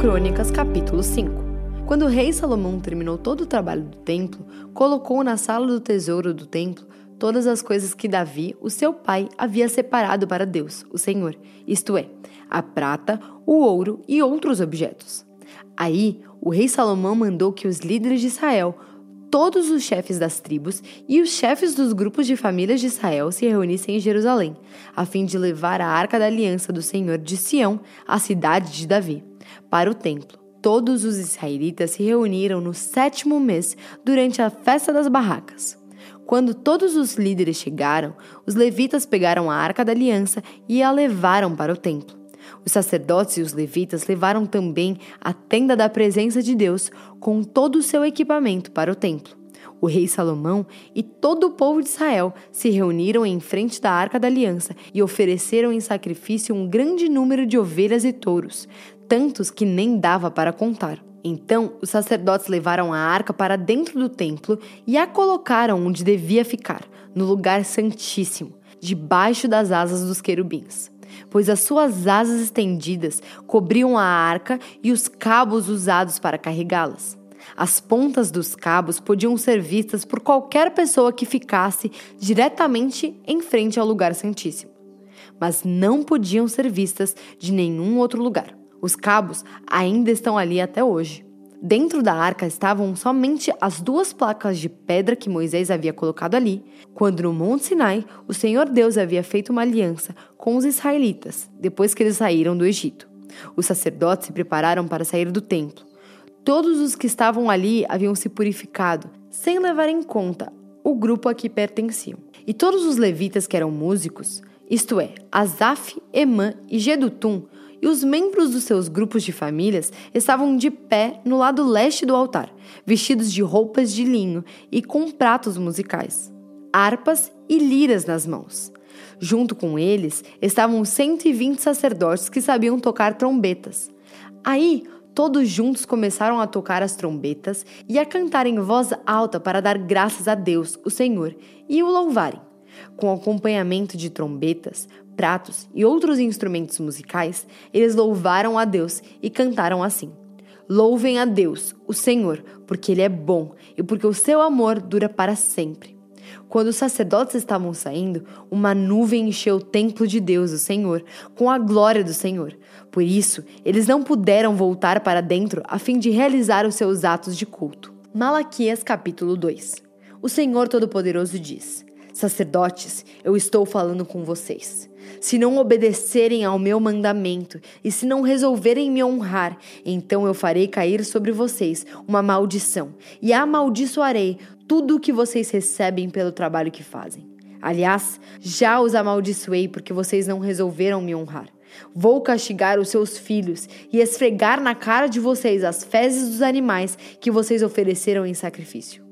Crônicas, 0.00 0.48
capítulo 0.52 1.02
5. 1.02 1.28
Quando 1.84 2.04
o 2.04 2.08
rei 2.08 2.32
Salomão 2.32 2.78
terminou 2.78 3.18
todo 3.18 3.40
o 3.40 3.46
trabalho 3.46 3.82
do 3.82 3.96
templo, 3.96 4.46
colocou 4.72 5.24
na 5.24 5.36
sala 5.36 5.66
do 5.66 5.80
tesouro 5.80 6.32
do 6.32 6.46
templo 6.46 6.86
todas 7.18 7.48
as 7.48 7.60
coisas 7.60 7.94
que 7.94 8.06
Davi, 8.06 8.56
o 8.60 8.70
seu 8.70 8.94
pai, 8.94 9.28
havia 9.36 9.68
separado 9.68 10.24
para 10.24 10.46
Deus, 10.46 10.86
o 10.92 10.98
Senhor, 10.98 11.36
isto 11.66 11.96
é, 11.98 12.06
a 12.48 12.62
prata, 12.62 13.20
o 13.44 13.54
ouro 13.54 14.00
e 14.06 14.22
outros 14.22 14.60
objetos. 14.60 15.26
Aí, 15.76 16.20
o 16.40 16.50
rei 16.50 16.68
Salomão 16.68 17.16
mandou 17.16 17.52
que 17.52 17.66
os 17.66 17.80
líderes 17.80 18.20
de 18.20 18.28
Israel, 18.28 18.78
todos 19.38 19.70
os 19.70 19.84
chefes 19.84 20.18
das 20.18 20.40
tribos 20.40 20.82
e 21.08 21.20
os 21.20 21.30
chefes 21.30 21.72
dos 21.72 21.92
grupos 21.92 22.26
de 22.26 22.34
famílias 22.34 22.80
de 22.80 22.86
Israel 22.88 23.30
se 23.30 23.46
reunissem 23.46 23.94
em 23.94 24.00
Jerusalém, 24.00 24.56
a 24.96 25.06
fim 25.06 25.24
de 25.24 25.38
levar 25.38 25.80
a 25.80 25.86
arca 25.86 26.18
da 26.18 26.24
aliança 26.24 26.72
do 26.72 26.82
Senhor 26.82 27.18
de 27.18 27.36
Sião, 27.36 27.78
a 28.04 28.18
cidade 28.18 28.72
de 28.72 28.84
Davi, 28.84 29.22
para 29.70 29.88
o 29.88 29.94
templo. 29.94 30.36
Todos 30.60 31.04
os 31.04 31.18
israelitas 31.18 31.92
se 31.92 32.02
reuniram 32.02 32.60
no 32.60 32.74
sétimo 32.74 33.38
mês 33.38 33.76
durante 34.04 34.42
a 34.42 34.50
festa 34.50 34.92
das 34.92 35.06
barracas. 35.06 35.78
Quando 36.26 36.52
todos 36.52 36.96
os 36.96 37.14
líderes 37.14 37.58
chegaram, 37.58 38.16
os 38.44 38.56
levitas 38.56 39.06
pegaram 39.06 39.48
a 39.48 39.54
arca 39.54 39.84
da 39.84 39.92
aliança 39.92 40.42
e 40.68 40.82
a 40.82 40.90
levaram 40.90 41.54
para 41.54 41.72
o 41.72 41.76
templo. 41.76 42.18
Os 42.64 42.72
sacerdotes 42.72 43.36
e 43.36 43.42
os 43.42 43.52
levitas 43.52 44.06
levaram 44.06 44.46
também 44.46 44.98
a 45.20 45.32
tenda 45.32 45.76
da 45.76 45.88
presença 45.88 46.42
de 46.42 46.54
Deus 46.54 46.90
com 47.20 47.42
todo 47.42 47.76
o 47.76 47.82
seu 47.82 48.04
equipamento 48.04 48.70
para 48.70 48.92
o 48.92 48.94
templo. 48.94 49.38
O 49.80 49.86
rei 49.86 50.08
Salomão 50.08 50.66
e 50.94 51.02
todo 51.02 51.44
o 51.44 51.50
povo 51.52 51.80
de 51.80 51.88
Israel 51.88 52.34
se 52.50 52.68
reuniram 52.68 53.24
em 53.24 53.38
frente 53.38 53.80
da 53.80 53.92
arca 53.92 54.18
da 54.18 54.26
aliança 54.26 54.74
e 54.92 55.02
ofereceram 55.02 55.72
em 55.72 55.80
sacrifício 55.80 56.54
um 56.54 56.66
grande 56.66 57.08
número 57.08 57.46
de 57.46 57.56
ovelhas 57.56 58.04
e 58.04 58.12
touros, 58.12 58.68
tantos 59.06 59.50
que 59.50 59.64
nem 59.64 59.98
dava 59.98 60.30
para 60.30 60.52
contar. 60.52 61.02
Então 61.22 61.74
os 61.80 61.90
sacerdotes 61.90 62.48
levaram 62.48 62.92
a 62.92 62.98
arca 62.98 63.32
para 63.32 63.56
dentro 63.56 63.98
do 63.98 64.08
templo 64.08 64.58
e 64.86 64.96
a 64.96 65.06
colocaram 65.06 65.84
onde 65.84 66.02
devia 66.02 66.44
ficar, 66.44 66.82
no 67.14 67.24
lugar 67.24 67.64
santíssimo, 67.64 68.54
debaixo 68.80 69.46
das 69.46 69.70
asas 69.70 70.06
dos 70.06 70.20
querubins 70.20 70.90
pois 71.30 71.48
as 71.48 71.60
suas 71.60 72.06
asas 72.06 72.40
estendidas 72.40 73.22
cobriam 73.46 73.96
a 73.96 74.02
arca 74.02 74.58
e 74.82 74.92
os 74.92 75.08
cabos 75.08 75.68
usados 75.68 76.18
para 76.18 76.38
carregá-las. 76.38 77.18
As 77.56 77.80
pontas 77.80 78.30
dos 78.30 78.54
cabos 78.54 79.00
podiam 79.00 79.36
ser 79.36 79.60
vistas 79.60 80.04
por 80.04 80.20
qualquer 80.20 80.72
pessoa 80.74 81.12
que 81.12 81.26
ficasse 81.26 81.90
diretamente 82.18 83.18
em 83.26 83.40
frente 83.40 83.78
ao 83.78 83.86
lugar 83.86 84.14
santíssimo, 84.14 84.72
mas 85.40 85.62
não 85.64 86.02
podiam 86.02 86.46
ser 86.48 86.68
vistas 86.70 87.14
de 87.38 87.52
nenhum 87.52 87.98
outro 87.98 88.22
lugar. 88.22 88.56
Os 88.80 88.94
cabos 88.94 89.44
ainda 89.66 90.10
estão 90.10 90.38
ali 90.38 90.60
até 90.60 90.82
hoje. 90.82 91.27
Dentro 91.60 92.04
da 92.04 92.14
arca 92.14 92.46
estavam 92.46 92.94
somente 92.94 93.52
as 93.60 93.80
duas 93.80 94.12
placas 94.12 94.58
de 94.58 94.68
pedra 94.68 95.16
que 95.16 95.28
Moisés 95.28 95.72
havia 95.72 95.92
colocado 95.92 96.36
ali, 96.36 96.64
quando 96.94 97.24
no 97.24 97.32
Monte 97.32 97.66
Sinai 97.66 98.04
o 98.28 98.32
Senhor 98.32 98.68
Deus 98.68 98.96
havia 98.96 99.24
feito 99.24 99.50
uma 99.50 99.62
aliança 99.62 100.14
com 100.36 100.56
os 100.56 100.64
israelitas, 100.64 101.50
depois 101.58 101.94
que 101.94 102.02
eles 102.04 102.16
saíram 102.16 102.56
do 102.56 102.64
Egito. 102.64 103.08
Os 103.56 103.66
sacerdotes 103.66 104.26
se 104.26 104.32
prepararam 104.32 104.86
para 104.86 105.04
sair 105.04 105.32
do 105.32 105.40
templo. 105.40 105.84
Todos 106.44 106.78
os 106.78 106.94
que 106.94 107.08
estavam 107.08 107.50
ali 107.50 107.84
haviam 107.88 108.14
se 108.14 108.28
purificado, 108.28 109.10
sem 109.28 109.58
levar 109.58 109.88
em 109.88 110.02
conta 110.02 110.52
o 110.84 110.94
grupo 110.94 111.28
a 111.28 111.34
que 111.34 111.50
pertenciam. 111.50 112.20
E 112.46 112.54
todos 112.54 112.84
os 112.84 112.96
levitas 112.96 113.48
que 113.48 113.56
eram 113.56 113.70
músicos, 113.70 114.42
isto 114.70 115.00
é, 115.00 115.14
Asaf, 115.30 116.00
Emã 116.12 116.54
e 116.68 116.78
Gedutum, 116.78 117.42
e 117.80 117.86
os 117.86 118.02
membros 118.02 118.50
dos 118.50 118.64
seus 118.64 118.88
grupos 118.88 119.22
de 119.22 119.32
famílias 119.32 119.92
estavam 120.12 120.56
de 120.56 120.70
pé 120.70 121.20
no 121.24 121.38
lado 121.38 121.64
leste 121.64 122.04
do 122.04 122.14
altar, 122.14 122.52
vestidos 122.84 123.32
de 123.32 123.42
roupas 123.42 123.92
de 123.92 124.04
linho 124.04 124.44
e 124.70 124.82
com 124.82 125.10
pratos 125.10 125.56
musicais, 125.56 126.32
harpas 126.72 127.32
e 127.48 127.58
liras 127.58 128.04
nas 128.04 128.26
mãos. 128.26 128.72
Junto 129.20 129.54
com 129.54 129.78
eles 129.78 130.24
estavam 130.40 130.84
120 130.84 131.60
sacerdotes 131.60 132.28
que 132.28 132.40
sabiam 132.40 132.78
tocar 132.78 133.14
trombetas. 133.14 133.90
Aí, 134.44 134.84
todos 135.14 135.48
juntos 135.48 135.84
começaram 135.84 136.40
a 136.40 136.46
tocar 136.46 136.82
as 136.82 136.94
trombetas 136.94 137.66
e 137.88 137.98
a 137.98 138.06
cantar 138.06 138.46
em 138.46 138.60
voz 138.60 138.90
alta 139.04 139.40
para 139.40 139.60
dar 139.60 139.76
graças 139.76 140.28
a 140.28 140.34
Deus, 140.34 140.78
o 140.84 140.90
Senhor, 140.90 141.34
e 141.68 141.82
o 141.82 141.88
louvarem. 141.88 142.40
Com 142.96 143.12
acompanhamento 143.12 143.96
de 143.96 144.10
trombetas, 144.10 144.88
pratos 145.18 145.68
e 145.74 145.84
outros 145.84 146.20
instrumentos 146.20 146.78
musicais, 146.78 147.44
eles 147.74 147.96
louvaram 147.96 148.56
a 148.56 148.64
Deus 148.64 149.02
e 149.20 149.28
cantaram 149.28 149.82
assim: 149.82 150.12
Louvem 150.68 151.18
a 151.18 151.24
Deus, 151.24 151.74
o 151.88 151.92
Senhor, 151.92 152.44
porque 152.68 152.92
Ele 152.92 153.02
é 153.02 153.08
bom 153.08 153.50
e 153.76 153.82
porque 153.82 154.06
o 154.06 154.14
seu 154.14 154.40
amor 154.40 154.80
dura 154.80 155.08
para 155.08 155.34
sempre. 155.34 155.98
Quando 156.48 156.68
os 156.68 156.76
sacerdotes 156.76 157.34
estavam 157.34 157.74
saindo, 157.74 158.24
uma 158.48 158.74
nuvem 158.76 159.28
encheu 159.28 159.56
o 159.56 159.62
templo 159.62 160.06
de 160.06 160.20
Deus, 160.20 160.52
o 160.52 160.58
Senhor, 160.58 161.04
com 161.34 161.50
a 161.50 161.58
glória 161.58 162.04
do 162.04 162.14
Senhor. 162.14 162.56
Por 162.92 163.02
isso, 163.02 163.44
eles 163.64 163.88
não 163.88 164.04
puderam 164.04 164.54
voltar 164.54 165.00
para 165.00 165.20
dentro 165.20 165.62
a 165.66 165.80
fim 165.80 165.98
de 165.98 166.10
realizar 166.10 166.64
os 166.64 166.76
seus 166.76 167.04
atos 167.04 167.36
de 167.36 167.44
culto. 167.44 167.92
Malaquias 168.14 168.84
capítulo 168.84 169.36
2 169.36 169.82
O 170.22 170.28
Senhor 170.28 170.68
Todo-Poderoso 170.68 171.40
diz: 171.40 171.84
Sacerdotes, 172.18 173.06
eu 173.22 173.36
estou 173.36 173.64
falando 173.64 174.04
com 174.04 174.24
vocês. 174.24 174.90
Se 175.20 175.38
não 175.38 175.56
obedecerem 175.56 176.44
ao 176.44 176.58
meu 176.58 176.80
mandamento 176.80 177.60
e 177.84 177.92
se 177.92 178.04
não 178.04 178.22
resolverem 178.22 178.90
me 178.90 179.04
honrar, 179.04 179.56
então 179.86 180.26
eu 180.26 180.34
farei 180.34 180.66
cair 180.66 181.04
sobre 181.04 181.30
vocês 181.30 181.86
uma 182.08 182.20
maldição 182.20 182.92
e 183.22 183.32
amaldiçoarei 183.32 184.36
tudo 184.66 184.96
o 184.96 185.00
que 185.00 185.12
vocês 185.12 185.48
recebem 185.52 186.10
pelo 186.10 186.32
trabalho 186.32 186.72
que 186.72 186.82
fazem. 186.82 187.24
Aliás, 187.62 188.18
já 188.40 188.80
os 188.80 188.96
amaldiçoei 188.96 189.68
porque 189.68 189.92
vocês 189.92 190.26
não 190.26 190.40
resolveram 190.40 191.00
me 191.00 191.14
honrar. 191.14 191.46
Vou 191.94 192.20
castigar 192.20 192.80
os 192.80 192.88
seus 192.88 193.16
filhos 193.16 193.68
e 193.92 194.00
esfregar 194.00 194.60
na 194.60 194.74
cara 194.74 195.06
de 195.06 195.20
vocês 195.20 195.62
as 195.62 195.84
fezes 195.84 196.28
dos 196.30 196.42
animais 196.42 196.98
que 197.20 197.30
vocês 197.30 197.62
ofereceram 197.62 198.26
em 198.26 198.34
sacrifício. 198.34 199.07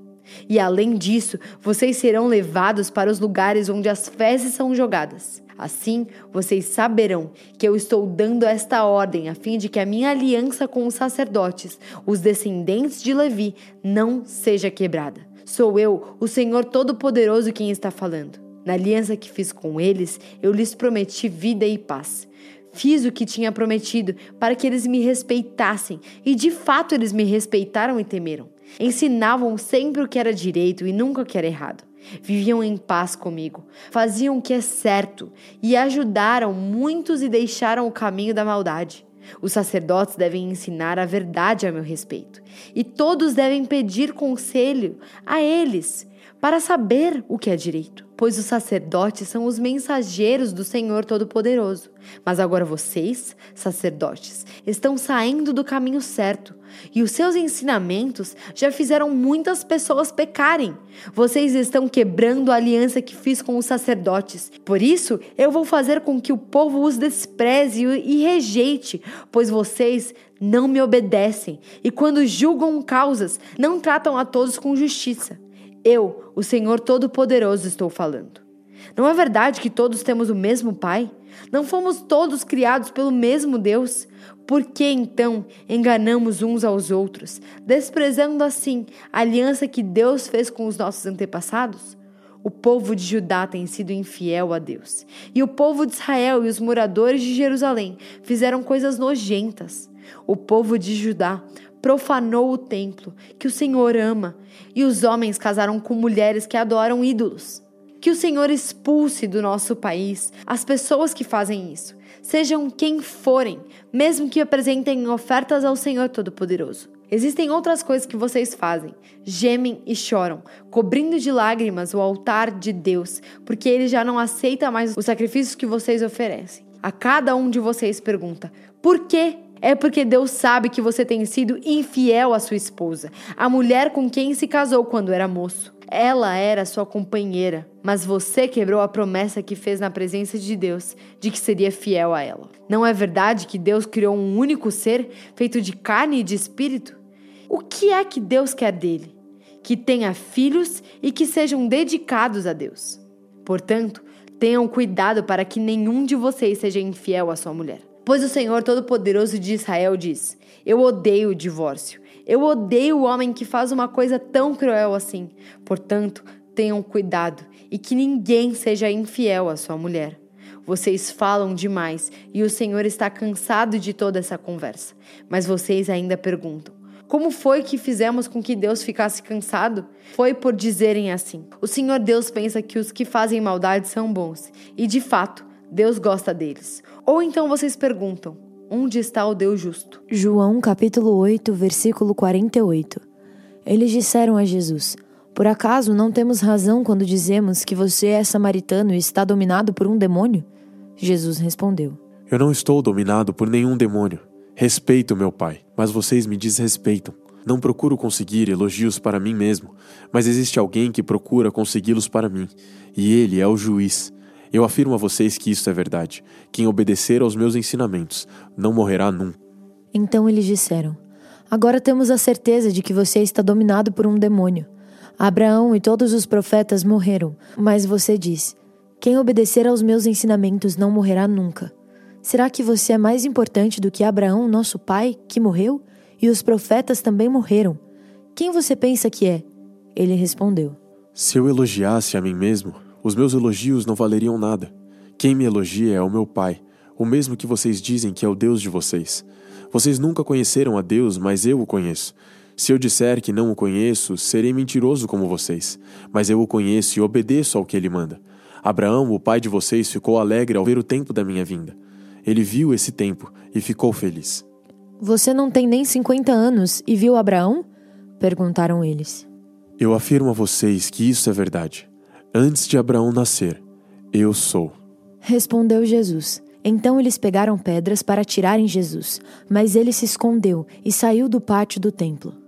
E 0.48 0.58
além 0.58 0.96
disso, 0.96 1.38
vocês 1.60 1.96
serão 1.96 2.26
levados 2.26 2.90
para 2.90 3.10
os 3.10 3.18
lugares 3.18 3.68
onde 3.68 3.88
as 3.88 4.08
fezes 4.08 4.54
são 4.54 4.74
jogadas. 4.74 5.42
Assim, 5.58 6.06
vocês 6.32 6.66
saberão 6.66 7.30
que 7.58 7.66
eu 7.66 7.74
estou 7.74 8.06
dando 8.06 8.44
esta 8.44 8.84
ordem 8.84 9.28
a 9.28 9.34
fim 9.34 9.56
de 9.56 9.68
que 9.68 9.80
a 9.80 9.86
minha 9.86 10.10
aliança 10.10 10.68
com 10.68 10.86
os 10.86 10.94
sacerdotes, 10.94 11.78
os 12.04 12.20
descendentes 12.20 13.02
de 13.02 13.14
Levi, 13.14 13.54
não 13.82 14.22
seja 14.24 14.70
quebrada. 14.70 15.26
Sou 15.46 15.78
eu, 15.78 16.16
o 16.20 16.28
Senhor 16.28 16.64
Todo-Poderoso, 16.64 17.52
quem 17.52 17.70
está 17.70 17.90
falando. 17.90 18.38
Na 18.66 18.74
aliança 18.74 19.16
que 19.16 19.30
fiz 19.30 19.52
com 19.52 19.80
eles, 19.80 20.20
eu 20.42 20.52
lhes 20.52 20.74
prometi 20.74 21.28
vida 21.28 21.64
e 21.64 21.78
paz. 21.78 22.28
Fiz 22.72 23.06
o 23.06 23.12
que 23.12 23.24
tinha 23.24 23.50
prometido 23.50 24.14
para 24.38 24.54
que 24.54 24.66
eles 24.66 24.86
me 24.86 25.00
respeitassem, 25.00 26.00
e 26.24 26.34
de 26.34 26.50
fato 26.50 26.94
eles 26.94 27.12
me 27.12 27.24
respeitaram 27.24 27.98
e 27.98 28.04
temeram. 28.04 28.48
Ensinavam 28.78 29.56
sempre 29.56 30.02
o 30.02 30.08
que 30.08 30.18
era 30.18 30.32
direito 30.32 30.86
e 30.86 30.92
nunca 30.92 31.22
o 31.22 31.26
que 31.26 31.38
era 31.38 31.46
errado. 31.46 31.84
Viviam 32.22 32.62
em 32.62 32.76
paz 32.76 33.16
comigo, 33.16 33.66
faziam 33.90 34.38
o 34.38 34.42
que 34.42 34.52
é 34.52 34.60
certo 34.60 35.32
e 35.62 35.76
ajudaram 35.76 36.52
muitos 36.52 37.20
e 37.20 37.28
deixaram 37.28 37.86
o 37.86 37.92
caminho 37.92 38.34
da 38.34 38.44
maldade. 38.44 39.04
Os 39.42 39.52
sacerdotes 39.52 40.14
devem 40.14 40.48
ensinar 40.50 41.00
a 41.00 41.04
verdade 41.04 41.66
a 41.66 41.72
meu 41.72 41.82
respeito, 41.82 42.40
e 42.72 42.84
todos 42.84 43.34
devem 43.34 43.64
pedir 43.64 44.12
conselho 44.12 44.98
a 45.24 45.42
eles 45.42 46.06
para 46.40 46.60
saber 46.60 47.24
o 47.26 47.36
que 47.36 47.50
é 47.50 47.56
direito 47.56 48.05
pois 48.16 48.38
os 48.38 48.46
sacerdotes 48.46 49.28
são 49.28 49.44
os 49.44 49.58
mensageiros 49.58 50.52
do 50.52 50.64
Senhor 50.64 51.04
Todo-Poderoso. 51.04 51.90
Mas 52.24 52.40
agora 52.40 52.64
vocês, 52.64 53.36
sacerdotes, 53.54 54.46
estão 54.66 54.96
saindo 54.96 55.52
do 55.52 55.64
caminho 55.64 56.00
certo, 56.00 56.54
e 56.94 57.02
os 57.02 57.10
seus 57.10 57.34
ensinamentos 57.36 58.36
já 58.54 58.70
fizeram 58.70 59.10
muitas 59.10 59.64
pessoas 59.64 60.10
pecarem. 60.10 60.76
Vocês 61.12 61.54
estão 61.54 61.88
quebrando 61.88 62.50
a 62.50 62.56
aliança 62.56 63.02
que 63.02 63.14
fiz 63.14 63.42
com 63.42 63.56
os 63.56 63.66
sacerdotes. 63.66 64.50
Por 64.64 64.82
isso, 64.82 65.18
eu 65.36 65.50
vou 65.50 65.64
fazer 65.64 66.00
com 66.00 66.20
que 66.20 66.32
o 66.32 66.38
povo 66.38 66.82
os 66.82 66.96
despreze 66.96 67.84
e 67.84 68.22
rejeite, 68.22 69.02
pois 69.30 69.50
vocês 69.50 70.14
não 70.40 70.68
me 70.68 70.82
obedecem, 70.82 71.58
e 71.82 71.90
quando 71.90 72.26
julgam 72.26 72.82
causas, 72.82 73.40
não 73.58 73.80
tratam 73.80 74.18
a 74.18 74.24
todos 74.24 74.58
com 74.58 74.76
justiça. 74.76 75.45
Eu, 75.88 76.32
o 76.34 76.42
Senhor 76.42 76.80
Todo-Poderoso, 76.80 77.68
estou 77.68 77.88
falando. 77.88 78.40
Não 78.96 79.08
é 79.08 79.14
verdade 79.14 79.60
que 79.60 79.70
todos 79.70 80.02
temos 80.02 80.28
o 80.28 80.34
mesmo 80.34 80.74
Pai? 80.74 81.08
Não 81.52 81.62
fomos 81.62 82.00
todos 82.00 82.42
criados 82.42 82.90
pelo 82.90 83.12
mesmo 83.12 83.56
Deus? 83.56 84.08
Por 84.48 84.64
que 84.64 84.82
então 84.82 85.46
enganamos 85.68 86.42
uns 86.42 86.64
aos 86.64 86.90
outros, 86.90 87.40
desprezando 87.64 88.42
assim 88.42 88.84
a 89.12 89.20
aliança 89.20 89.68
que 89.68 89.80
Deus 89.80 90.26
fez 90.26 90.50
com 90.50 90.66
os 90.66 90.76
nossos 90.76 91.06
antepassados? 91.06 91.96
O 92.42 92.50
povo 92.50 92.96
de 92.96 93.04
Judá 93.04 93.46
tem 93.46 93.64
sido 93.64 93.92
infiel 93.92 94.52
a 94.52 94.58
Deus. 94.58 95.06
E 95.32 95.40
o 95.40 95.46
povo 95.46 95.86
de 95.86 95.92
Israel 95.92 96.44
e 96.44 96.48
os 96.48 96.58
moradores 96.58 97.22
de 97.22 97.32
Jerusalém 97.32 97.96
fizeram 98.24 98.60
coisas 98.60 98.98
nojentas. 98.98 99.88
O 100.26 100.34
povo 100.34 100.76
de 100.76 100.96
Judá 100.96 101.44
profanou 101.80 102.50
o 102.52 102.58
templo 102.58 103.14
que 103.38 103.46
o 103.46 103.50
Senhor 103.50 103.96
ama, 103.96 104.36
e 104.74 104.84
os 104.84 105.04
homens 105.04 105.38
casaram 105.38 105.78
com 105.78 105.94
mulheres 105.94 106.46
que 106.46 106.56
adoram 106.56 107.04
ídolos. 107.04 107.62
Que 108.00 108.10
o 108.10 108.16
Senhor 108.16 108.50
expulse 108.50 109.26
do 109.26 109.40
nosso 109.40 109.74
país 109.74 110.32
as 110.46 110.64
pessoas 110.64 111.14
que 111.14 111.24
fazem 111.24 111.72
isso, 111.72 111.96
sejam 112.22 112.70
quem 112.70 113.00
forem, 113.00 113.60
mesmo 113.92 114.28
que 114.28 114.40
apresentem 114.40 115.08
ofertas 115.08 115.64
ao 115.64 115.76
Senhor 115.76 116.08
Todo-Poderoso. 116.08 116.96
Existem 117.10 117.50
outras 117.50 117.84
coisas 117.84 118.06
que 118.06 118.16
vocês 118.16 118.52
fazem, 118.52 118.92
gemem 119.22 119.80
e 119.86 119.94
choram, 119.94 120.42
cobrindo 120.70 121.20
de 121.20 121.30
lágrimas 121.30 121.94
o 121.94 122.00
altar 122.00 122.50
de 122.50 122.72
Deus, 122.72 123.22
porque 123.44 123.68
ele 123.68 123.86
já 123.86 124.04
não 124.04 124.18
aceita 124.18 124.72
mais 124.72 124.96
os 124.96 125.04
sacrifícios 125.04 125.54
que 125.54 125.66
vocês 125.66 126.02
oferecem. 126.02 126.66
A 126.82 126.90
cada 126.90 127.34
um 127.36 127.48
de 127.48 127.60
vocês 127.60 128.00
pergunta: 128.00 128.52
por 128.82 129.06
quê? 129.06 129.36
É 129.60 129.74
porque 129.74 130.04
Deus 130.04 130.30
sabe 130.30 130.68
que 130.68 130.80
você 130.80 131.04
tem 131.04 131.24
sido 131.24 131.58
infiel 131.64 132.34
à 132.34 132.38
sua 132.38 132.56
esposa, 132.56 133.10
a 133.36 133.48
mulher 133.48 133.90
com 133.90 134.08
quem 134.08 134.34
se 134.34 134.46
casou 134.46 134.84
quando 134.84 135.12
era 135.12 135.26
moço. 135.26 135.74
Ela 135.88 136.34
era 136.34 136.64
sua 136.64 136.84
companheira, 136.84 137.66
mas 137.82 138.04
você 138.04 138.48
quebrou 138.48 138.80
a 138.80 138.88
promessa 138.88 139.42
que 139.42 139.54
fez 139.54 139.78
na 139.78 139.88
presença 139.88 140.36
de 140.36 140.56
Deus 140.56 140.96
de 141.20 141.30
que 141.30 141.38
seria 141.38 141.70
fiel 141.70 142.12
a 142.12 142.22
ela. 142.22 142.50
Não 142.68 142.84
é 142.84 142.92
verdade 142.92 143.46
que 143.46 143.56
Deus 143.56 143.86
criou 143.86 144.16
um 144.16 144.36
único 144.36 144.70
ser 144.70 145.08
feito 145.36 145.60
de 145.60 145.72
carne 145.72 146.20
e 146.20 146.24
de 146.24 146.34
espírito? 146.34 146.98
O 147.48 147.60
que 147.60 147.92
é 147.92 148.04
que 148.04 148.18
Deus 148.18 148.52
quer 148.52 148.72
dele? 148.72 149.14
Que 149.62 149.76
tenha 149.76 150.12
filhos 150.12 150.82
e 151.00 151.12
que 151.12 151.24
sejam 151.24 151.68
dedicados 151.68 152.46
a 152.46 152.52
Deus. 152.52 153.00
Portanto, 153.44 154.02
tenham 154.40 154.66
cuidado 154.66 155.22
para 155.22 155.44
que 155.44 155.60
nenhum 155.60 156.04
de 156.04 156.16
vocês 156.16 156.58
seja 156.58 156.80
infiel 156.80 157.30
à 157.30 157.36
sua 157.36 157.54
mulher. 157.54 157.85
Pois 158.06 158.22
o 158.22 158.28
Senhor 158.28 158.62
Todo-Poderoso 158.62 159.36
de 159.36 159.54
Israel 159.54 159.96
diz: 159.96 160.38
Eu 160.64 160.80
odeio 160.80 161.30
o 161.30 161.34
divórcio. 161.34 162.00
Eu 162.24 162.40
odeio 162.44 162.98
o 162.98 163.02
homem 163.02 163.32
que 163.32 163.44
faz 163.44 163.72
uma 163.72 163.88
coisa 163.88 164.16
tão 164.16 164.54
cruel 164.54 164.94
assim. 164.94 165.28
Portanto, 165.64 166.24
tenham 166.54 166.80
cuidado 166.84 167.44
e 167.68 167.76
que 167.76 167.96
ninguém 167.96 168.54
seja 168.54 168.88
infiel 168.88 169.48
à 169.48 169.56
sua 169.56 169.76
mulher. 169.76 170.20
Vocês 170.64 171.10
falam 171.10 171.52
demais 171.52 172.12
e 172.32 172.44
o 172.44 172.50
Senhor 172.50 172.86
está 172.86 173.10
cansado 173.10 173.76
de 173.76 173.92
toda 173.92 174.20
essa 174.20 174.38
conversa. 174.38 174.94
Mas 175.28 175.44
vocês 175.44 175.90
ainda 175.90 176.16
perguntam: 176.16 176.72
como 177.08 177.32
foi 177.32 177.64
que 177.64 177.76
fizemos 177.76 178.28
com 178.28 178.40
que 178.40 178.54
Deus 178.54 178.84
ficasse 178.84 179.20
cansado? 179.20 179.84
Foi 180.14 180.32
por 180.32 180.52
dizerem 180.52 181.10
assim: 181.10 181.44
O 181.60 181.66
Senhor 181.66 181.98
Deus 181.98 182.30
pensa 182.30 182.62
que 182.62 182.78
os 182.78 182.92
que 182.92 183.04
fazem 183.04 183.40
maldade 183.40 183.88
são 183.88 184.12
bons, 184.12 184.52
e 184.76 184.86
de 184.86 185.00
fato, 185.00 185.44
Deus 185.70 185.98
gosta 185.98 186.32
deles. 186.32 186.82
Ou 187.04 187.22
então 187.22 187.48
vocês 187.48 187.76
perguntam: 187.76 188.36
onde 188.70 188.98
está 188.98 189.26
o 189.26 189.34
Deus 189.34 189.60
justo? 189.60 190.02
João 190.08 190.60
capítulo 190.60 191.14
8, 191.16 191.52
versículo 191.52 192.14
48. 192.14 193.00
Eles 193.64 193.90
disseram 193.90 194.36
a 194.36 194.44
Jesus: 194.44 194.96
Por 195.34 195.46
acaso 195.46 195.94
não 195.94 196.12
temos 196.12 196.40
razão 196.40 196.84
quando 196.84 197.04
dizemos 197.04 197.64
que 197.64 197.74
você 197.74 198.08
é 198.08 198.24
samaritano 198.24 198.94
e 198.94 198.98
está 198.98 199.24
dominado 199.24 199.72
por 199.74 199.86
um 199.86 199.96
demônio? 199.96 200.44
Jesus 200.96 201.38
respondeu: 201.38 201.98
Eu 202.30 202.38
não 202.38 202.50
estou 202.50 202.80
dominado 202.80 203.34
por 203.34 203.48
nenhum 203.48 203.76
demônio. 203.76 204.20
Respeito 204.54 205.14
meu 205.14 205.30
Pai, 205.30 205.60
mas 205.76 205.90
vocês 205.90 206.26
me 206.26 206.36
desrespeitam. 206.36 207.14
Não 207.44 207.60
procuro 207.60 207.96
conseguir 207.96 208.48
elogios 208.48 208.98
para 208.98 209.20
mim 209.20 209.34
mesmo, 209.34 209.74
mas 210.10 210.26
existe 210.26 210.58
alguém 210.58 210.90
que 210.90 211.02
procura 211.02 211.52
consegui-los 211.52 212.08
para 212.08 212.28
mim, 212.28 212.48
e 212.96 213.12
ele 213.12 213.38
é 213.38 213.46
o 213.46 213.56
juiz. 213.56 214.12
Eu 214.56 214.64
afirmo 214.64 214.94
a 214.94 214.96
vocês 214.96 215.36
que 215.36 215.50
isso 215.50 215.68
é 215.68 215.72
verdade. 215.74 216.24
Quem 216.50 216.66
obedecer 216.66 217.20
aos 217.20 217.36
meus 217.36 217.54
ensinamentos 217.54 218.26
não 218.56 218.72
morrerá 218.72 219.12
nunca. 219.12 219.38
Então 219.92 220.26
eles 220.26 220.46
disseram: 220.46 220.96
Agora 221.50 221.78
temos 221.78 222.10
a 222.10 222.16
certeza 222.16 222.72
de 222.72 222.80
que 222.80 222.94
você 222.94 223.18
está 223.18 223.42
dominado 223.42 223.92
por 223.92 224.06
um 224.06 224.14
demônio. 224.14 224.64
Abraão 225.18 225.76
e 225.76 225.80
todos 225.80 226.14
os 226.14 226.24
profetas 226.24 226.84
morreram, 226.84 227.36
mas 227.54 227.84
você 227.84 228.16
diz: 228.16 228.56
Quem 228.98 229.18
obedecer 229.18 229.66
aos 229.66 229.82
meus 229.82 230.06
ensinamentos 230.06 230.74
não 230.74 230.90
morrerá 230.90 231.28
nunca. 231.28 231.70
Será 232.22 232.48
que 232.48 232.62
você 232.62 232.94
é 232.94 232.98
mais 232.98 233.26
importante 233.26 233.78
do 233.78 233.90
que 233.90 234.02
Abraão, 234.02 234.48
nosso 234.48 234.78
pai, 234.78 235.18
que 235.28 235.38
morreu? 235.38 235.82
E 236.20 236.30
os 236.30 236.40
profetas 236.40 237.02
também 237.02 237.28
morreram. 237.28 237.78
Quem 238.34 238.50
você 238.50 238.74
pensa 238.74 239.10
que 239.10 239.26
é? 239.26 239.42
Ele 239.94 240.14
respondeu: 240.14 240.74
Se 241.12 241.36
eu 241.36 241.46
elogiasse 241.46 242.16
a 242.16 242.22
mim 242.22 242.32
mesmo, 242.32 242.85
os 243.06 243.14
meus 243.14 243.34
elogios 243.34 243.86
não 243.86 243.94
valeriam 243.94 244.36
nada. 244.36 244.74
Quem 245.16 245.32
me 245.32 245.44
elogia 245.44 245.94
é 245.94 246.02
o 246.02 246.10
meu 246.10 246.26
Pai, 246.26 246.60
o 246.98 247.04
mesmo 247.04 247.36
que 247.36 247.46
vocês 247.46 247.80
dizem 247.80 248.12
que 248.12 248.24
é 248.24 248.28
o 248.28 248.34
Deus 248.34 248.60
de 248.60 248.68
vocês. 248.68 249.24
Vocês 249.72 250.00
nunca 250.00 250.24
conheceram 250.24 250.76
a 250.76 250.82
Deus, 250.82 251.16
mas 251.16 251.46
eu 251.46 251.60
o 251.60 251.66
conheço. 251.66 252.12
Se 252.56 252.72
eu 252.72 252.78
disser 252.78 253.22
que 253.22 253.32
não 253.32 253.52
o 253.52 253.54
conheço, 253.54 254.16
serei 254.16 254.52
mentiroso 254.52 255.06
como 255.06 255.28
vocês. 255.28 255.78
Mas 256.12 256.28
eu 256.28 256.40
o 256.40 256.48
conheço 256.48 256.98
e 256.98 257.00
obedeço 257.00 257.56
ao 257.56 257.64
que 257.64 257.76
ele 257.76 257.88
manda. 257.88 258.20
Abraão, 258.60 259.12
o 259.12 259.20
pai 259.20 259.40
de 259.40 259.48
vocês, 259.48 259.88
ficou 259.88 260.18
alegre 260.18 260.58
ao 260.58 260.64
ver 260.64 260.76
o 260.76 260.82
tempo 260.82 261.12
da 261.12 261.24
minha 261.24 261.44
vinda. 261.44 261.76
Ele 262.26 262.42
viu 262.42 262.74
esse 262.74 262.90
tempo 262.90 263.32
e 263.54 263.60
ficou 263.60 263.92
feliz. 263.92 264.44
Você 265.00 265.32
não 265.32 265.48
tem 265.48 265.68
nem 265.68 265.84
50 265.84 266.32
anos 266.32 266.82
e 266.84 266.96
viu 266.96 267.14
Abraão? 267.14 267.64
Perguntaram 268.18 268.84
eles. 268.84 269.28
Eu 269.78 269.94
afirmo 269.94 270.30
a 270.30 270.32
vocês 270.32 270.90
que 270.90 271.08
isso 271.08 271.30
é 271.30 271.32
verdade. 271.32 271.88
Antes 272.34 272.66
de 272.66 272.76
Abraão 272.76 273.12
nascer, 273.12 273.62
eu 274.12 274.32
sou. 274.32 274.72
Respondeu 275.18 275.84
Jesus. 275.84 276.42
Então 276.64 276.98
eles 276.98 277.16
pegaram 277.16 277.56
pedras 277.56 278.02
para 278.02 278.24
tirarem 278.24 278.66
Jesus, 278.66 279.20
mas 279.48 279.76
ele 279.76 279.92
se 279.92 280.04
escondeu 280.04 280.66
e 280.84 280.90
saiu 280.90 281.28
do 281.28 281.40
pátio 281.40 281.80
do 281.80 281.92
templo. 281.92 282.45